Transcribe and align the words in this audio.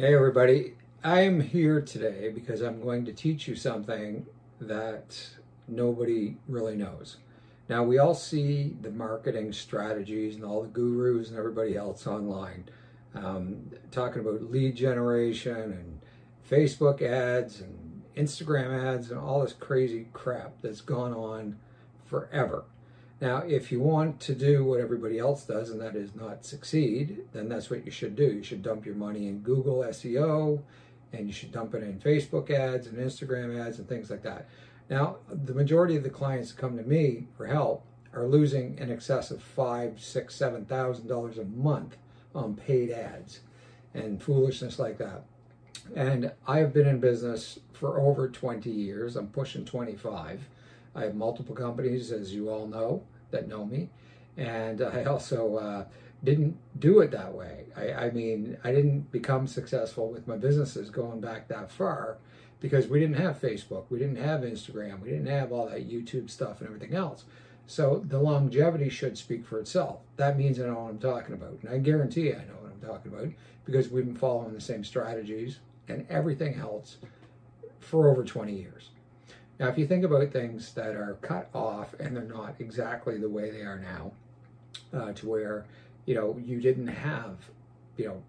Hey 0.00 0.14
everybody, 0.14 0.74
I 1.02 1.22
am 1.22 1.40
here 1.40 1.80
today 1.80 2.30
because 2.32 2.60
I'm 2.60 2.80
going 2.80 3.04
to 3.06 3.12
teach 3.12 3.48
you 3.48 3.56
something 3.56 4.26
that 4.60 5.30
nobody 5.66 6.36
really 6.46 6.76
knows. 6.76 7.16
Now 7.68 7.82
we 7.82 7.98
all 7.98 8.14
see 8.14 8.76
the 8.80 8.92
marketing 8.92 9.52
strategies 9.52 10.36
and 10.36 10.44
all 10.44 10.62
the 10.62 10.68
gurus 10.68 11.30
and 11.30 11.36
everybody 11.36 11.76
else 11.76 12.06
online 12.06 12.68
um, 13.12 13.72
talking 13.90 14.20
about 14.20 14.40
lead 14.52 14.76
generation 14.76 15.56
and 15.56 16.00
Facebook 16.48 17.02
ads 17.02 17.60
and 17.60 18.04
Instagram 18.16 18.94
ads 18.94 19.10
and 19.10 19.18
all 19.18 19.40
this 19.40 19.52
crazy 19.52 20.06
crap 20.12 20.62
that's 20.62 20.80
gone 20.80 21.12
on 21.12 21.58
forever. 22.04 22.66
Now, 23.20 23.38
if 23.38 23.72
you 23.72 23.80
want 23.80 24.20
to 24.20 24.34
do 24.34 24.64
what 24.64 24.80
everybody 24.80 25.18
else 25.18 25.44
does, 25.44 25.70
and 25.70 25.80
that 25.80 25.96
is 25.96 26.14
not 26.14 26.44
succeed, 26.44 27.24
then 27.32 27.48
that's 27.48 27.68
what 27.68 27.84
you 27.84 27.90
should 27.90 28.14
do. 28.14 28.24
You 28.24 28.44
should 28.44 28.62
dump 28.62 28.86
your 28.86 28.94
money 28.94 29.26
in 29.26 29.40
Google 29.40 29.78
SEO, 29.78 30.62
and 31.12 31.26
you 31.26 31.32
should 31.32 31.50
dump 31.50 31.74
it 31.74 31.82
in 31.82 31.98
Facebook 31.98 32.50
ads 32.50 32.86
and 32.86 32.96
Instagram 32.96 33.58
ads 33.58 33.80
and 33.80 33.88
things 33.88 34.08
like 34.08 34.22
that. 34.22 34.48
Now, 34.88 35.16
the 35.28 35.54
majority 35.54 35.96
of 35.96 36.04
the 36.04 36.10
clients 36.10 36.52
that 36.52 36.60
come 36.60 36.76
to 36.76 36.84
me 36.84 37.26
for 37.36 37.46
help 37.46 37.84
are 38.14 38.26
losing 38.26 38.78
in 38.78 38.90
excess 38.90 39.32
of 39.32 39.42
five, 39.42 40.00
six, 40.00 40.36
seven 40.36 40.64
thousand 40.64 41.08
dollars 41.08 41.38
a 41.38 41.44
month 41.44 41.96
on 42.34 42.54
paid 42.54 42.90
ads 42.90 43.40
and 43.94 44.22
foolishness 44.22 44.78
like 44.78 44.98
that. 44.98 45.24
And 45.96 46.32
I 46.46 46.58
have 46.58 46.72
been 46.72 46.86
in 46.86 47.00
business 47.00 47.58
for 47.72 48.00
over 48.00 48.28
20 48.28 48.70
years. 48.70 49.16
I'm 49.16 49.28
pushing 49.28 49.64
25 49.64 50.48
I 50.98 51.02
have 51.02 51.14
multiple 51.14 51.54
companies, 51.54 52.10
as 52.10 52.34
you 52.34 52.50
all 52.50 52.66
know, 52.66 53.04
that 53.30 53.48
know 53.48 53.64
me. 53.64 53.88
And 54.36 54.82
I 54.82 55.04
also 55.04 55.56
uh, 55.56 55.84
didn't 56.22 56.56
do 56.78 57.00
it 57.00 57.10
that 57.10 57.32
way. 57.34 57.66
I, 57.76 57.92
I, 57.92 58.10
mean, 58.10 58.56
I 58.64 58.72
didn't 58.72 59.10
become 59.12 59.46
successful 59.46 60.10
with 60.10 60.26
my 60.26 60.36
businesses 60.36 60.90
going 60.90 61.20
back 61.20 61.48
that 61.48 61.70
far 61.70 62.18
because 62.60 62.88
we 62.88 63.00
didn't 63.00 63.16
have 63.16 63.40
Facebook, 63.40 63.84
we 63.88 63.98
didn't 63.98 64.16
have 64.16 64.40
Instagram, 64.40 65.00
we 65.00 65.10
didn't 65.10 65.26
have 65.26 65.52
all 65.52 65.66
that 65.68 65.88
YouTube 65.88 66.28
stuff 66.28 66.60
and 66.60 66.68
everything 66.68 66.94
else. 66.94 67.24
So 67.66 68.02
the 68.06 68.18
longevity 68.18 68.88
should 68.88 69.18
speak 69.18 69.46
for 69.46 69.60
itself. 69.60 70.00
That 70.16 70.38
means 70.38 70.58
I 70.58 70.66
know 70.66 70.80
what 70.80 70.90
I'm 70.90 70.98
talking 70.98 71.34
about. 71.34 71.58
And 71.62 71.70
I 71.70 71.78
guarantee 71.78 72.32
I 72.32 72.38
know 72.38 72.54
what 72.60 72.72
I'm 72.72 72.80
talking 72.80 73.12
about 73.12 73.28
because 73.64 73.90
we've 73.90 74.06
been 74.06 74.16
following 74.16 74.54
the 74.54 74.60
same 74.60 74.82
strategies 74.82 75.58
and 75.86 76.06
everything 76.08 76.54
else 76.54 76.96
for 77.80 78.08
over 78.08 78.24
20 78.24 78.54
years. 78.54 78.90
Now, 79.58 79.68
if 79.68 79.76
you 79.76 79.86
think 79.86 80.04
about 80.04 80.32
things 80.32 80.72
that 80.74 80.94
are 80.94 81.18
cut 81.20 81.48
off 81.52 81.94
and 81.98 82.16
they're 82.16 82.22
not 82.22 82.54
exactly 82.60 83.18
the 83.18 83.28
way 83.28 83.50
they 83.50 83.62
are 83.62 83.78
now, 83.78 84.12
uh, 84.92 85.12
to 85.14 85.28
where, 85.28 85.66
you 86.06 86.14
know, 86.14 86.40
you 86.44 86.60
didn't 86.60 86.86
have, 86.86 87.36
you 87.96 88.06
know, 88.06 88.22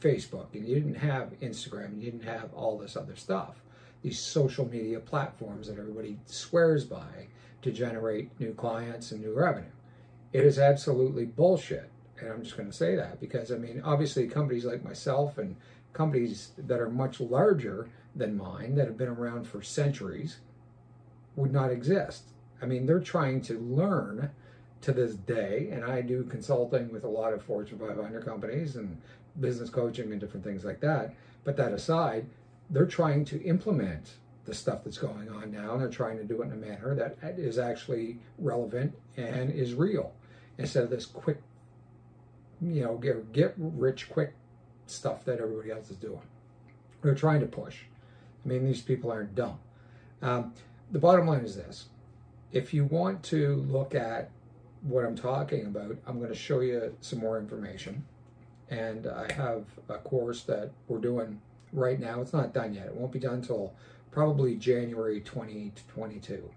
Facebook 0.00 0.48
and 0.52 0.68
you 0.68 0.74
didn't 0.74 0.94
have 0.94 1.32
Instagram, 1.40 1.86
and 1.86 2.02
you 2.02 2.10
didn't 2.10 2.28
have 2.28 2.52
all 2.54 2.78
this 2.78 2.96
other 2.96 3.16
stuff, 3.16 3.62
these 4.02 4.18
social 4.18 4.68
media 4.68 5.00
platforms 5.00 5.68
that 5.68 5.78
everybody 5.78 6.18
swears 6.26 6.84
by 6.84 7.28
to 7.62 7.72
generate 7.72 8.38
new 8.38 8.52
clients 8.52 9.10
and 9.10 9.22
new 9.22 9.32
revenue. 9.32 9.70
It 10.32 10.44
is 10.44 10.58
absolutely 10.58 11.24
bullshit. 11.24 11.90
And 12.20 12.30
I'm 12.30 12.42
just 12.42 12.56
going 12.56 12.70
to 12.70 12.76
say 12.76 12.94
that 12.96 13.20
because, 13.20 13.50
I 13.50 13.56
mean, 13.56 13.80
obviously, 13.84 14.26
companies 14.26 14.64
like 14.64 14.84
myself 14.84 15.38
and 15.38 15.56
companies 15.92 16.50
that 16.58 16.80
are 16.80 16.90
much 16.90 17.20
larger 17.20 17.88
than 18.14 18.36
mine 18.36 18.74
that 18.74 18.86
have 18.86 18.98
been 18.98 19.08
around 19.08 19.46
for 19.46 19.62
centuries 19.62 20.38
would 21.38 21.52
not 21.52 21.70
exist. 21.70 22.24
I 22.60 22.66
mean, 22.66 22.86
they're 22.86 23.00
trying 23.00 23.40
to 23.42 23.58
learn 23.60 24.30
to 24.80 24.92
this 24.92 25.14
day, 25.14 25.68
and 25.72 25.84
I 25.84 26.02
do 26.02 26.24
consulting 26.24 26.92
with 26.92 27.04
a 27.04 27.08
lot 27.08 27.32
of 27.32 27.42
Fortune 27.42 27.78
500 27.78 28.24
companies 28.24 28.76
and 28.76 29.00
business 29.40 29.70
coaching 29.70 30.10
and 30.12 30.20
different 30.20 30.44
things 30.44 30.64
like 30.64 30.80
that. 30.80 31.14
But 31.44 31.56
that 31.56 31.72
aside, 31.72 32.26
they're 32.70 32.86
trying 32.86 33.24
to 33.26 33.42
implement 33.42 34.14
the 34.44 34.54
stuff 34.54 34.84
that's 34.84 34.98
going 34.98 35.28
on 35.28 35.50
now, 35.50 35.72
and 35.72 35.80
they're 35.80 35.88
trying 35.88 36.16
to 36.18 36.24
do 36.24 36.42
it 36.42 36.46
in 36.46 36.52
a 36.52 36.56
manner 36.56 36.94
that 36.94 37.38
is 37.38 37.58
actually 37.58 38.18
relevant 38.38 38.94
and 39.16 39.50
is 39.50 39.74
real 39.74 40.12
instead 40.58 40.84
of 40.84 40.90
this 40.90 41.06
quick, 41.06 41.40
you 42.60 42.82
know, 42.82 42.96
get, 42.96 43.32
get 43.32 43.54
rich 43.56 44.08
quick 44.08 44.32
stuff 44.86 45.24
that 45.24 45.38
everybody 45.40 45.70
else 45.70 45.90
is 45.90 45.96
doing. 45.96 46.22
They're 47.02 47.14
trying 47.14 47.40
to 47.40 47.46
push. 47.46 47.76
I 48.44 48.48
mean, 48.48 48.64
these 48.64 48.80
people 48.80 49.10
aren't 49.10 49.34
dumb. 49.34 49.58
Um, 50.22 50.52
the 50.90 50.98
bottom 50.98 51.26
line 51.26 51.44
is 51.44 51.56
this. 51.56 51.86
If 52.52 52.72
you 52.72 52.84
want 52.84 53.22
to 53.24 53.56
look 53.68 53.94
at 53.94 54.30
what 54.82 55.04
I'm 55.04 55.16
talking 55.16 55.66
about, 55.66 55.96
I'm 56.06 56.18
going 56.18 56.30
to 56.30 56.34
show 56.34 56.60
you 56.60 56.94
some 57.00 57.18
more 57.18 57.38
information. 57.38 58.04
And 58.70 59.06
I 59.06 59.32
have 59.32 59.64
a 59.88 59.98
course 59.98 60.42
that 60.44 60.70
we're 60.88 60.98
doing 60.98 61.40
right 61.72 61.98
now. 61.98 62.20
It's 62.20 62.32
not 62.32 62.54
done 62.54 62.74
yet. 62.74 62.86
It 62.86 62.94
won't 62.94 63.12
be 63.12 63.18
done 63.18 63.34
until 63.34 63.74
probably 64.10 64.56
January 64.56 65.20
2022. 65.20 66.50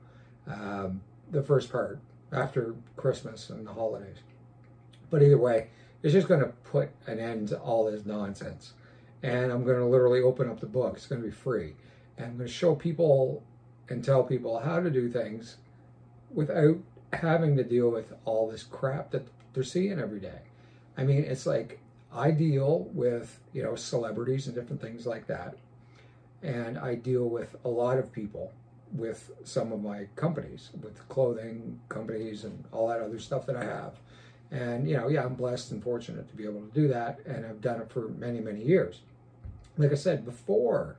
Um, 0.48 1.02
the 1.30 1.44
first 1.44 1.72
part 1.72 2.00
after 2.32 2.76
Christmas 2.96 3.50
and 3.50 3.66
the 3.66 3.74
holidays. 3.74 4.18
But 5.10 5.22
either 5.22 5.38
way, 5.38 5.68
it's 6.04 6.14
just 6.14 6.28
going 6.28 6.40
to 6.40 6.48
put 6.48 6.90
an 7.08 7.20
end 7.20 7.50
to 7.50 7.60
all 7.60 7.90
this 7.90 8.06
nonsense. 8.06 8.74
And 9.24 9.52
I'm 9.52 9.64
going 9.64 9.78
to 9.78 9.86
literally 9.86 10.22
open 10.22 10.50
up 10.50 10.60
the 10.60 10.66
book. 10.66 10.96
It's 10.96 11.06
going 11.06 11.22
to 11.22 11.28
be 11.28 11.34
free. 11.34 11.76
And 12.18 12.28
I'm 12.28 12.38
going 12.38 12.48
to 12.48 12.54
show 12.54 12.76
people 12.76 13.44
and 13.90 14.04
tell 14.04 14.24
people 14.24 14.60
how 14.60 14.80
to 14.80 14.90
do 14.90 15.10
things 15.10 15.58
without 16.34 16.78
having 17.14 17.58
to 17.58 17.64
deal 17.64 17.90
with 17.90 18.14
all 18.26 18.50
this 18.50 18.64
crap 18.64 19.12
that 19.12 19.28
they're 19.54 19.64
seeing 19.64 20.00
every 20.00 20.20
day. 20.20 20.40
I 20.98 21.04
mean, 21.04 21.24
it's 21.24 21.46
like 21.46 21.80
I 22.14 22.32
deal 22.32 22.90
with, 22.94 23.40
you 23.54 23.64
know, 23.64 23.76
celebrities 23.76 24.48
and 24.48 24.56
different 24.56 24.82
things 24.82 25.06
like 25.06 25.28
that. 25.28 25.56
And 26.42 26.78
I 26.78 26.96
deal 26.96 27.26
with 27.26 27.56
a 27.64 27.70
lot 27.70 27.98
of 27.98 28.12
people 28.12 28.52
with 28.94 29.32
some 29.44 29.72
of 29.72 29.82
my 29.82 30.08
companies, 30.16 30.70
with 30.82 31.08
clothing 31.08 31.80
companies 31.88 32.44
and 32.44 32.64
all 32.72 32.88
that 32.88 33.00
other 33.00 33.20
stuff 33.20 33.46
that 33.46 33.56
I 33.56 33.64
have. 33.64 33.94
And, 34.52 34.90
you 34.90 34.98
know, 34.98 35.08
yeah, 35.08 35.24
I'm 35.24 35.36
blessed 35.36 35.72
and 35.72 35.82
fortunate 35.82 36.28
to 36.30 36.36
be 36.36 36.44
able 36.44 36.62
to 36.62 36.74
do 36.74 36.88
that. 36.90 37.20
And 37.26 37.46
I've 37.46 37.62
done 37.62 37.80
it 37.80 37.90
for 37.90 38.10
many, 38.10 38.40
many 38.40 38.62
years. 38.64 39.02
Like 39.78 39.92
I 39.92 39.96
said, 39.96 40.26
before 40.26 40.98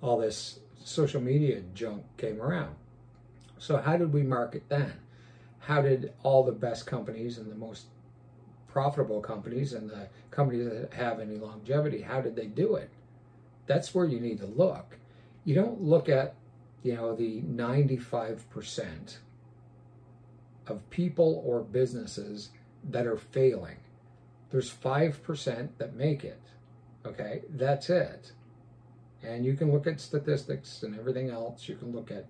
all 0.00 0.18
this 0.18 0.58
social 0.84 1.20
media 1.20 1.62
junk 1.74 2.04
came 2.16 2.40
around. 2.40 2.76
So 3.58 3.78
how 3.78 3.96
did 3.96 4.12
we 4.12 4.22
market 4.22 4.68
then? 4.68 4.92
How 5.60 5.82
did 5.82 6.12
all 6.22 6.44
the 6.44 6.52
best 6.52 6.86
companies 6.86 7.38
and 7.38 7.50
the 7.50 7.56
most 7.56 7.86
profitable 8.68 9.20
companies 9.20 9.72
and 9.72 9.90
the 9.90 10.08
companies 10.30 10.68
that 10.68 10.92
have 10.92 11.20
any 11.20 11.36
longevity, 11.36 12.02
how 12.02 12.20
did 12.20 12.36
they 12.36 12.46
do 12.46 12.76
it? 12.76 12.90
That's 13.66 13.94
where 13.94 14.06
you 14.06 14.20
need 14.20 14.38
to 14.38 14.46
look. 14.46 14.98
You 15.44 15.54
don't 15.54 15.82
look 15.82 16.08
at, 16.08 16.34
you 16.82 16.94
know, 16.94 17.16
the 17.16 17.42
95% 17.42 19.16
of 20.66 20.88
people 20.90 21.42
or 21.44 21.60
businesses 21.60 22.50
that 22.88 23.06
are 23.06 23.16
failing. 23.16 23.78
There's 24.50 24.72
5% 24.72 25.68
that 25.78 25.94
make 25.94 26.24
it. 26.24 26.40
Okay, 27.04 27.42
that's 27.50 27.90
it. 27.90 28.32
And 29.22 29.44
you 29.44 29.54
can 29.54 29.72
look 29.72 29.86
at 29.86 30.00
statistics 30.00 30.82
and 30.82 30.98
everything 30.98 31.30
else. 31.30 31.68
You 31.68 31.76
can 31.76 31.92
look 31.92 32.10
at 32.10 32.26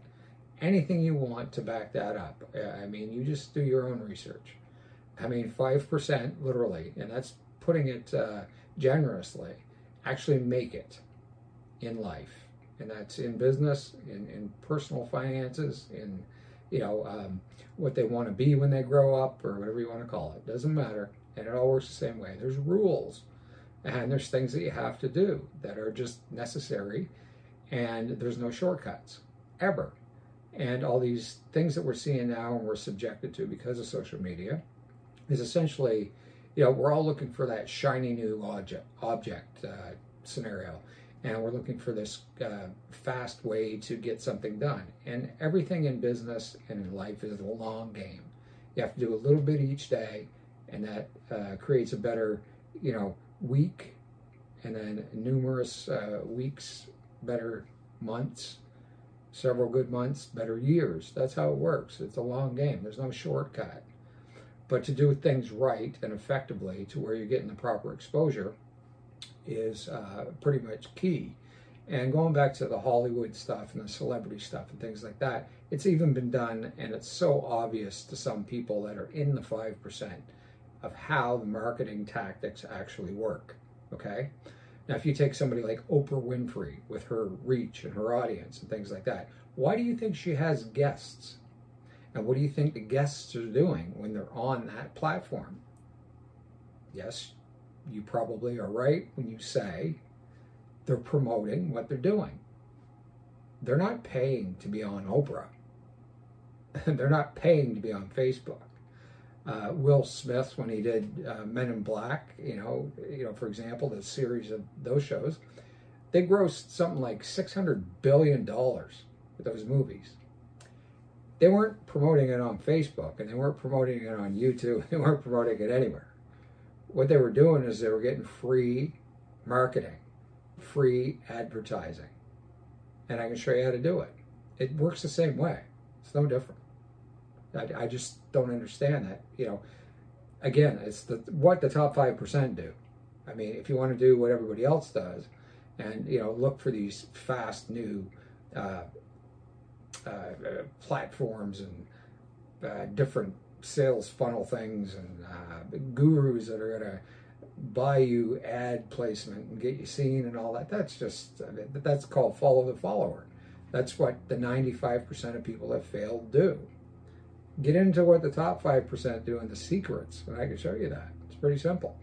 anything 0.61 1.01
you 1.01 1.15
want 1.15 1.53
to 1.53 1.61
back 1.61 1.93
that 1.93 2.17
up. 2.17 2.43
I 2.83 2.87
mean, 2.87 3.13
you 3.13 3.25
just 3.25 3.55
do 3.55 3.63
your 3.63 3.89
own 3.89 4.01
research. 4.01 4.57
I 5.21 5.27
mean, 5.27 5.51
5% 5.51 6.43
literally, 6.43 6.93
and 6.97 7.11
that's 7.11 7.35
putting 7.61 7.89
it 7.89 8.15
uh, 8.15 8.43
generously, 8.79 9.53
actually 10.05 10.39
make 10.39 10.75
it 10.75 11.01
in 11.81 12.01
life. 12.01 12.47
And 12.79 12.91
that's 12.91 13.19
in 13.19 13.37
business, 13.37 13.95
in, 14.09 14.29
in 14.29 14.53
personal 14.63 15.07
finances, 15.07 15.87
in, 15.93 16.23
you 16.71 16.79
know, 16.79 17.05
um, 17.07 17.41
what 17.77 17.95
they 17.95 18.05
want 18.05 18.29
to 18.29 18.33
be 18.33 18.55
when 18.55 18.71
they 18.71 18.83
grow 18.83 19.21
up 19.23 19.45
or 19.45 19.59
whatever 19.59 19.81
you 19.81 19.89
want 19.89 20.03
to 20.03 20.07
call 20.07 20.35
it. 20.37 20.47
Doesn't 20.47 20.75
matter. 20.75 21.11
And 21.37 21.47
it 21.47 21.55
all 21.55 21.69
works 21.69 21.89
the 21.89 21.95
same 21.95 22.19
way. 22.19 22.37
There's 22.41 22.57
rules 22.57 23.23
and 23.89 24.11
there's 24.11 24.29
things 24.29 24.53
that 24.53 24.61
you 24.61 24.71
have 24.71 24.99
to 24.99 25.09
do 25.09 25.47
that 25.63 25.79
are 25.79 25.91
just 25.91 26.19
necessary 26.31 27.09
and 27.71 28.11
there's 28.21 28.39
no 28.39 28.51
shortcuts 28.51 29.21
ever. 29.61 29.93
And 30.55 30.85
all 30.85 30.99
these 30.99 31.39
things 31.53 31.75
that 31.75 31.83
we're 31.83 31.95
seeing 31.95 32.29
now 32.31 32.57
and 32.57 32.67
we're 32.67 32.77
subjected 32.77 33.35
to 33.35 33.47
because 33.47 33.79
of 33.79 33.87
social 33.87 34.21
media 34.21 34.63
is 35.29 35.41
essentially 35.41 36.11
you 36.55 36.65
know 36.65 36.71
we're 36.71 36.93
all 36.93 37.05
looking 37.05 37.33
for 37.33 37.47
that 37.47 37.69
shiny 37.69 38.13
new 38.13 38.41
object 38.43 38.87
object 39.03 39.65
uh, 39.65 39.93
scenario. 40.25 40.81
And 41.25 41.43
we're 41.43 41.51
looking 41.51 41.79
for 41.79 41.93
this 41.93 42.21
uh, 42.45 42.69
fast 42.91 43.45
way 43.45 43.77
to 43.79 43.97
get 43.97 44.23
something 44.23 44.59
done. 44.59 44.85
And 45.05 45.31
everything 45.41 45.85
in 45.85 45.99
business 45.99 46.57
and 46.69 46.87
in 46.87 46.95
life 46.95 47.25
is 47.25 47.41
a 47.41 47.45
long 47.45 47.93
game. 47.93 48.23
You 48.77 48.83
have 48.83 48.95
to 48.95 49.01
do 49.01 49.15
a 49.15 49.17
little 49.17 49.41
bit 49.41 49.61
each 49.61 49.89
day 49.89 50.29
and 50.69 50.85
that 50.85 51.09
uh, 51.31 51.57
creates 51.57 51.93
a 51.93 51.97
better 51.97 52.41
you 52.83 52.93
know 52.93 53.15
week 53.41 53.95
and 54.65 54.75
then 54.75 55.07
numerous 55.13 55.89
uh, 55.89 56.21
weeks, 56.25 56.87
better 57.23 57.65
months, 58.01 58.59
several 59.33 59.69
good 59.69 59.91
months, 59.91 60.27
better 60.27 60.59
years. 60.59 61.13
That's 61.15 61.35
how 61.35 61.51
it 61.51 61.57
works. 61.57 62.01
It's 62.01 62.17
a 62.17 62.23
long 62.23 62.55
game. 62.55 62.81
There's 62.83 62.99
no 62.99 63.11
shortcut. 63.11 63.83
But 64.67 64.85
to 64.85 64.93
do 64.93 65.15
things 65.15 65.51
right 65.51 65.97
and 66.03 66.13
effectively 66.13 66.85
to 66.91 67.01
where 67.01 67.15
you're 67.15 67.27
getting 67.27 67.49
the 67.49 67.55
proper 67.55 67.93
exposure, 67.93 68.55
is 69.49 69.89
uh, 69.89 70.27
pretty 70.41 70.65
much 70.65 70.95
key. 70.95 71.33
And 71.89 72.13
going 72.13 72.35
back 72.35 72.53
to 72.55 72.67
the 72.67 72.79
Hollywood 72.79 73.35
stuff 73.35 73.75
and 73.75 73.83
the 73.83 73.89
celebrity 73.89 74.39
stuff 74.39 74.71
and 74.71 74.79
things 74.79 75.03
like 75.03 75.19
that, 75.21 75.49
it's 75.71 75.87
even 75.87 76.13
been 76.13 76.31
done, 76.31 76.73
and 76.77 76.93
it's 76.93 77.09
so 77.09 77.45
obvious 77.47 78.03
to 78.05 78.17
some 78.17 78.45
people 78.45 78.83
that 78.83 78.99
are 78.99 79.09
in 79.15 79.35
the 79.35 79.41
5% 79.41 80.13
of 80.83 80.95
how 80.95 81.37
the 81.39 81.47
marketing 81.47 82.07
tactics 82.07 82.65
actually 82.71 83.13
work. 83.13 83.57
Okay? 83.93 84.31
Now, 84.89 84.97
if 84.97 85.05
you 85.05 85.15
take 85.15 85.35
somebody 85.35 85.63
like 85.63 85.87
Oprah 85.89 86.23
Winfrey 86.23 86.79
with 86.89 87.05
her 87.05 87.27
reach 87.45 87.85
and 87.85 87.93
her 87.95 88.15
audience 88.15 88.61
and 88.61 88.71
things 88.71 88.91
like 88.91 89.05
that, 89.05 89.29
why 89.55 89.77
do 89.77 89.83
you 89.83 89.97
think 89.97 90.17
she 90.17 90.35
has 90.35 90.65
guests? 90.65 91.37
And 92.15 92.25
what 92.25 92.37
do 92.37 92.41
you 92.41 92.49
think 92.49 92.75
the 92.75 92.81
guests 92.81 93.35
are 93.37 93.45
doing 93.45 93.93
when 93.97 94.13
they're 94.13 94.33
on 94.33 94.67
that 94.69 94.95
platform? 94.95 95.61
Yes, 96.95 97.33
you 97.91 98.03
probably 98.03 98.59
are 98.59 98.71
right 98.71 99.09
when 99.15 99.29
you 99.29 99.39
say 99.39 99.97
they're 100.87 100.97
promoting 100.97 101.73
what 101.73 101.89
they're 101.89 101.99
doing. 101.99 102.39
They're 103.61 103.77
not 103.77 104.05
paying 104.05 104.57
to 104.61 104.69
be 104.69 104.83
on 104.83 105.07
Oprah. 105.07 105.49
they're 106.87 107.11
not 107.11 107.35
paying 107.35 107.75
to 107.75 107.81
be 107.81 107.93
on 107.93 108.11
Facebook. 108.17 108.63
Uh, 109.49 109.73
Will 109.73 110.05
Smith, 110.05 110.53
when 110.57 110.69
he 110.69 110.83
did 110.83 111.27
uh, 111.27 111.47
Men 111.47 111.69
in 111.69 111.83
Black, 111.83 112.35
you 112.39 112.57
know, 112.57 112.93
you 113.11 113.25
know, 113.25 113.33
for 113.33 113.47
example, 113.47 113.89
the 113.89 114.03
series 114.03 114.51
of 114.51 114.63
those 114.83 115.03
shows, 115.03 115.39
they 116.13 116.27
grossed 116.27 116.71
something 116.71 117.01
like 117.01 117.25
six 117.25 117.55
hundred 117.55 118.03
billion 118.03 118.45
dollars 118.45 119.05
with 119.37 119.47
those 119.47 119.65
movies. 119.65 120.11
They 121.39 121.49
weren't 121.49 121.87
promoting 121.87 122.29
it 122.29 122.41
on 122.41 122.59
Facebook, 122.59 123.21
and 123.21 123.31
they 123.31 123.35
weren't 123.35 123.59
promoting 123.59 124.03
it 124.03 124.13
on 124.13 124.35
YouTube. 124.35 124.85
They 124.91 124.97
weren't 124.99 125.23
promoting 125.23 125.61
it 125.61 125.71
anywhere. 125.71 126.09
What 126.89 127.09
they 127.09 127.17
were 127.17 127.31
doing 127.31 127.63
is 127.63 127.81
they 127.81 127.89
were 127.89 128.01
getting 128.01 128.25
free 128.25 128.93
marketing 129.47 129.97
free 130.61 131.19
advertising. 131.29 132.09
And 133.09 133.21
I 133.21 133.29
can 133.29 133.37
show 133.37 133.53
you 133.53 133.65
how 133.65 133.71
to 133.71 133.79
do 133.79 134.01
it. 134.01 134.13
It 134.59 134.75
works 134.75 135.03
the 135.03 135.09
same 135.09 135.37
way. 135.37 135.61
It's 136.05 136.15
no 136.15 136.27
different. 136.27 136.61
I, 137.57 137.85
I 137.85 137.87
just 137.87 138.31
don't 138.33 138.51
understand 138.51 139.07
that. 139.07 139.23
You 139.37 139.47
know, 139.47 139.61
again, 140.43 140.81
it's 140.85 141.03
the 141.03 141.17
what 141.31 141.61
the 141.61 141.69
top 141.69 141.95
five 141.95 142.17
percent 142.17 142.57
do. 142.57 142.73
I 143.27 143.35
mean, 143.35 143.55
if 143.55 143.69
you 143.69 143.77
want 143.77 143.93
to 143.93 143.99
do 143.99 144.17
what 144.17 144.31
everybody 144.31 144.65
else 144.65 144.91
does, 144.91 145.27
and 145.79 146.07
you 146.09 146.21
know, 146.21 146.33
look 146.33 146.61
for 146.61 146.71
these 146.71 147.07
fast 147.13 147.71
new 147.71 148.07
uh, 148.57 148.83
uh, 150.07 150.11
uh, 150.11 150.63
platforms 150.81 151.61
and 151.61 151.87
uh, 152.65 152.87
different 152.95 153.35
sales 153.61 154.09
funnel 154.09 154.45
things 154.45 154.95
and 154.95 155.25
uh, 155.25 155.77
gurus 155.95 156.47
that 156.47 156.61
are 156.61 156.79
going 156.79 156.91
to 156.91 157.01
buy 157.75 157.99
you 157.99 158.41
ad 158.45 158.89
placement 158.91 159.51
and 159.51 159.61
get 159.61 159.77
you 159.77 159.85
seen 159.85 160.25
and 160.25 160.37
all 160.37 160.53
that. 160.53 160.69
That's 160.69 160.97
just, 160.97 161.43
that's 161.73 162.05
called 162.05 162.39
follow 162.39 162.65
the 162.65 162.79
follower. 162.79 163.25
That's 163.71 163.99
what 163.99 164.17
the 164.29 164.37
95% 164.37 165.37
of 165.37 165.45
people 165.45 165.69
that 165.71 165.85
failed 165.85 166.33
do. 166.33 166.59
Get 167.63 167.75
into 167.75 168.05
what 168.05 168.23
the 168.23 168.31
top 168.31 168.63
5% 168.63 169.25
do 169.25 169.39
and 169.39 169.51
the 169.51 169.57
secrets, 169.57 170.25
and 170.27 170.37
I 170.37 170.47
can 170.47 170.57
show 170.57 170.75
you 170.75 170.89
that. 170.91 171.09
It's 171.27 171.37
pretty 171.37 171.59
simple. 171.59 171.97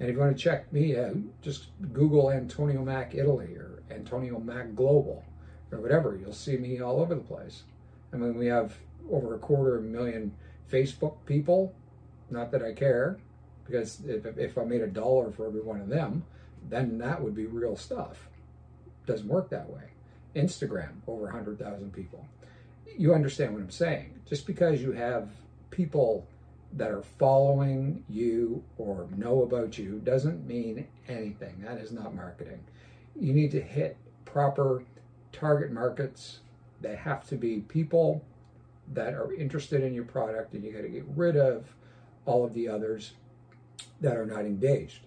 And 0.00 0.08
if 0.08 0.14
you 0.14 0.20
want 0.20 0.36
to 0.36 0.42
check 0.42 0.72
me 0.72 0.96
out, 0.96 1.16
just 1.42 1.68
Google 1.92 2.30
Antonio 2.30 2.82
Mac 2.82 3.14
Italy 3.14 3.54
or 3.56 3.82
Antonio 3.90 4.38
Mac 4.38 4.74
Global 4.74 5.24
or 5.72 5.80
whatever. 5.80 6.18
You'll 6.20 6.32
see 6.32 6.56
me 6.56 6.80
all 6.80 7.00
over 7.00 7.14
the 7.14 7.20
place. 7.20 7.62
I 8.12 8.16
mean, 8.16 8.36
we 8.36 8.46
have 8.46 8.76
over 9.10 9.34
a 9.34 9.38
quarter 9.38 9.76
of 9.76 9.84
a 9.84 9.86
million 9.86 10.34
Facebook 10.70 11.16
people. 11.24 11.74
Not 12.30 12.50
that 12.50 12.62
I 12.62 12.72
care 12.72 13.18
because 13.64 14.00
if, 14.04 14.26
if 14.38 14.58
I 14.58 14.64
made 14.64 14.82
a 14.82 14.86
dollar 14.86 15.30
for 15.30 15.46
every 15.46 15.60
one 15.60 15.80
of 15.80 15.88
them, 15.88 16.24
then 16.68 16.98
that 16.98 17.22
would 17.22 17.34
be 17.34 17.46
real 17.46 17.76
stuff. 17.76 18.28
Doesn't 19.06 19.28
work 19.28 19.50
that 19.50 19.70
way. 19.70 19.92
Instagram, 20.34 20.90
over 21.06 21.22
100,000 21.22 21.92
people. 21.92 22.26
You 22.96 23.14
understand 23.14 23.52
what 23.52 23.62
I'm 23.62 23.70
saying. 23.70 24.20
Just 24.28 24.46
because 24.46 24.82
you 24.82 24.92
have 24.92 25.30
people 25.70 26.26
that 26.72 26.90
are 26.90 27.02
following 27.02 28.04
you 28.08 28.62
or 28.76 29.08
know 29.16 29.42
about 29.42 29.78
you 29.78 30.00
doesn't 30.04 30.46
mean 30.46 30.86
anything. 31.08 31.62
That 31.62 31.78
is 31.78 31.92
not 31.92 32.14
marketing. 32.14 32.60
You 33.18 33.32
need 33.32 33.50
to 33.52 33.60
hit 33.60 33.96
proper 34.24 34.84
target 35.32 35.72
markets. 35.72 36.40
They 36.80 36.96
have 36.96 37.26
to 37.28 37.36
be 37.36 37.60
people 37.60 38.22
that 38.92 39.14
are 39.14 39.32
interested 39.32 39.82
in 39.82 39.94
your 39.94 40.04
product, 40.04 40.54
and 40.54 40.62
you 40.62 40.72
got 40.72 40.82
to 40.82 40.88
get 40.88 41.06
rid 41.14 41.36
of 41.36 41.74
all 42.24 42.44
of 42.44 42.54
the 42.54 42.68
others 42.68 43.12
that 44.00 44.16
are 44.16 44.26
not 44.26 44.40
engaged. 44.40 45.00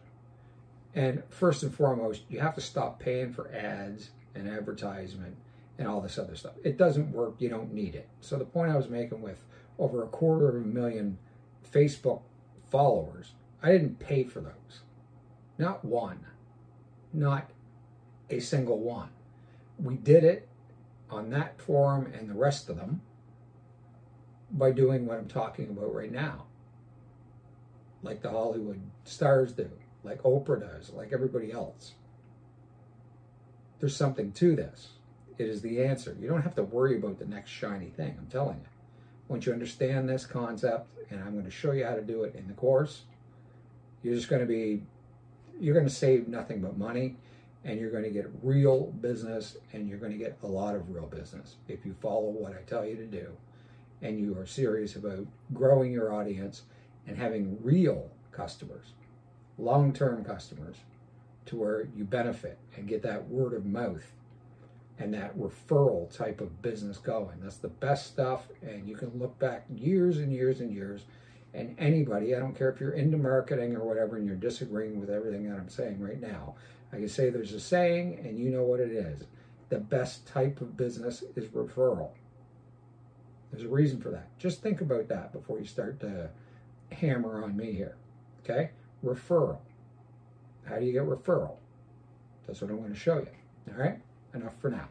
And 0.95 1.23
first 1.29 1.63
and 1.63 1.73
foremost, 1.73 2.23
you 2.29 2.39
have 2.39 2.55
to 2.55 2.61
stop 2.61 2.99
paying 2.99 3.31
for 3.31 3.53
ads 3.53 4.09
and 4.33 4.49
advertisement 4.49 5.35
and 5.79 5.87
all 5.87 5.99
this 6.01 6.19
other 6.19 6.35
stuff. 6.35 6.53
It 6.63 6.77
doesn't 6.77 7.11
work. 7.11 7.37
You 7.39 7.49
don't 7.49 7.73
need 7.73 7.95
it. 7.95 8.07
So 8.21 8.37
the 8.37 8.45
point 8.45 8.71
I 8.71 8.77
was 8.77 8.87
making 8.87 9.21
with 9.21 9.43
over 9.79 10.03
a 10.03 10.07
quarter 10.07 10.49
of 10.49 10.55
a 10.55 10.59
million 10.59 11.17
Facebook 11.73 12.21
followers, 12.69 13.33
I 13.63 13.71
didn't 13.71 13.99
pay 13.99 14.25
for 14.25 14.41
those. 14.41 14.81
Not 15.57 15.83
one. 15.83 16.27
Not 17.11 17.49
a 18.29 18.39
single 18.39 18.79
one. 18.79 19.09
We 19.81 19.95
did 19.95 20.23
it 20.23 20.47
on 21.09 21.31
that 21.31 21.59
forum 21.59 22.13
and 22.13 22.29
the 22.29 22.35
rest 22.35 22.69
of 22.69 22.75
them 22.75 23.01
by 24.51 24.71
doing 24.71 25.07
what 25.07 25.17
I'm 25.17 25.27
talking 25.27 25.69
about 25.69 25.95
right 25.95 26.11
now 26.11 26.45
like 28.03 28.21
the 28.21 28.29
Hollywood 28.29 28.81
stars 29.03 29.51
do, 29.53 29.69
like 30.03 30.21
Oprah 30.23 30.59
does, 30.59 30.91
like 30.91 31.11
everybody 31.11 31.51
else. 31.51 31.93
There's 33.79 33.95
something 33.95 34.31
to 34.33 34.55
this. 34.55 34.89
It 35.39 35.47
is 35.47 35.61
the 35.61 35.81
answer. 35.81 36.15
You 36.19 36.27
don't 36.27 36.41
have 36.41 36.55
to 36.55 36.63
worry 36.63 36.97
about 36.97 37.17
the 37.17 37.25
next 37.25 37.49
shiny 37.49 37.87
thing, 37.87 38.13
I'm 38.19 38.27
telling 38.27 38.57
you. 38.57 38.67
Once 39.29 39.45
you 39.45 39.53
understand 39.53 40.09
this 40.09 40.25
concept, 40.25 40.89
and 41.09 41.23
I'm 41.23 41.31
going 41.31 41.45
to 41.45 41.51
show 41.51 41.71
you 41.71 41.85
how 41.85 41.95
to 41.95 42.01
do 42.01 42.23
it 42.25 42.35
in 42.35 42.47
the 42.47 42.53
course, 42.53 43.03
you're 44.03 44.15
just 44.15 44.27
going 44.27 44.41
to 44.41 44.45
be, 44.45 44.83
you're 45.59 45.73
going 45.73 45.87
to 45.87 45.93
save 45.93 46.27
nothing 46.27 46.59
but 46.59 46.77
money, 46.77 47.15
and 47.63 47.79
you're 47.79 47.89
going 47.89 48.03
to 48.03 48.09
get 48.09 48.29
real 48.43 48.87
business, 48.99 49.55
and 49.71 49.87
you're 49.87 49.97
going 49.97 50.11
to 50.11 50.17
get 50.17 50.37
a 50.43 50.47
lot 50.47 50.75
of 50.75 50.93
real 50.93 51.07
business 51.07 51.55
if 51.69 51.85
you 51.85 51.95
follow 52.01 52.29
what 52.29 52.51
I 52.51 52.61
tell 52.67 52.85
you 52.85 52.97
to 52.97 53.05
do, 53.05 53.29
and 54.01 54.19
you 54.19 54.37
are 54.37 54.45
serious 54.45 54.97
about 54.97 55.25
growing 55.53 55.93
your 55.93 56.13
audience 56.13 56.63
and 57.07 57.17
having 57.17 57.57
real 57.63 58.11
customers, 58.33 58.87
long 59.57 59.93
term 59.93 60.25
customers, 60.25 60.75
to 61.45 61.55
where 61.55 61.87
you 61.95 62.03
benefit 62.03 62.57
and 62.75 62.89
get 62.89 63.01
that 63.03 63.29
word 63.29 63.53
of 63.53 63.65
mouth 63.65 64.11
and 64.99 65.13
that 65.13 65.37
referral 65.39 66.15
type 66.15 66.41
of 66.41 66.61
business 66.61 66.97
going. 66.97 67.39
That's 67.41 67.57
the 67.57 67.69
best 67.69 68.07
stuff, 68.07 68.49
and 68.61 68.87
you 68.87 68.95
can 68.95 69.17
look 69.17 69.39
back 69.39 69.65
years 69.73 70.17
and 70.17 70.31
years 70.31 70.59
and 70.59 70.71
years. 70.71 71.05
And 71.53 71.75
anybody, 71.79 72.35
I 72.35 72.39
don't 72.39 72.55
care 72.55 72.69
if 72.69 72.79
you're 72.79 72.91
into 72.91 73.17
marketing 73.17 73.75
or 73.75 73.83
whatever, 73.83 74.17
and 74.17 74.27
you're 74.27 74.35
disagreeing 74.35 74.99
with 74.99 75.09
everything 75.09 75.49
that 75.49 75.57
I'm 75.57 75.69
saying 75.69 75.99
right 75.99 76.19
now, 76.19 76.55
I 76.91 76.97
can 76.97 77.07
say 77.07 77.29
there's 77.29 77.53
a 77.53 77.59
saying, 77.59 78.19
and 78.23 78.37
you 78.37 78.49
know 78.49 78.63
what 78.63 78.81
it 78.81 78.91
is. 78.91 79.23
The 79.69 79.79
best 79.79 80.27
type 80.27 80.61
of 80.61 80.75
business 80.75 81.23
is 81.35 81.45
referral. 81.45 82.09
There's 83.51 83.63
a 83.63 83.69
reason 83.69 84.01
for 84.01 84.09
that. 84.09 84.37
Just 84.37 84.61
think 84.61 84.81
about 84.81 85.07
that 85.07 85.31
before 85.31 85.59
you 85.59 85.65
start 85.65 85.99
to 86.01 86.29
hammer 86.91 87.43
on 87.43 87.55
me 87.55 87.71
here. 87.71 87.95
Okay? 88.43 88.71
Referral. 89.03 89.59
How 90.65 90.77
do 90.77 90.85
you 90.85 90.93
get 90.93 91.03
referral? 91.03 91.55
That's 92.45 92.61
what 92.61 92.69
I'm 92.69 92.77
going 92.77 92.93
to 92.93 92.99
show 92.99 93.19
you. 93.19 93.73
All 93.73 93.79
right? 93.79 93.99
Enough 94.35 94.53
for 94.61 94.69
now. 94.69 94.87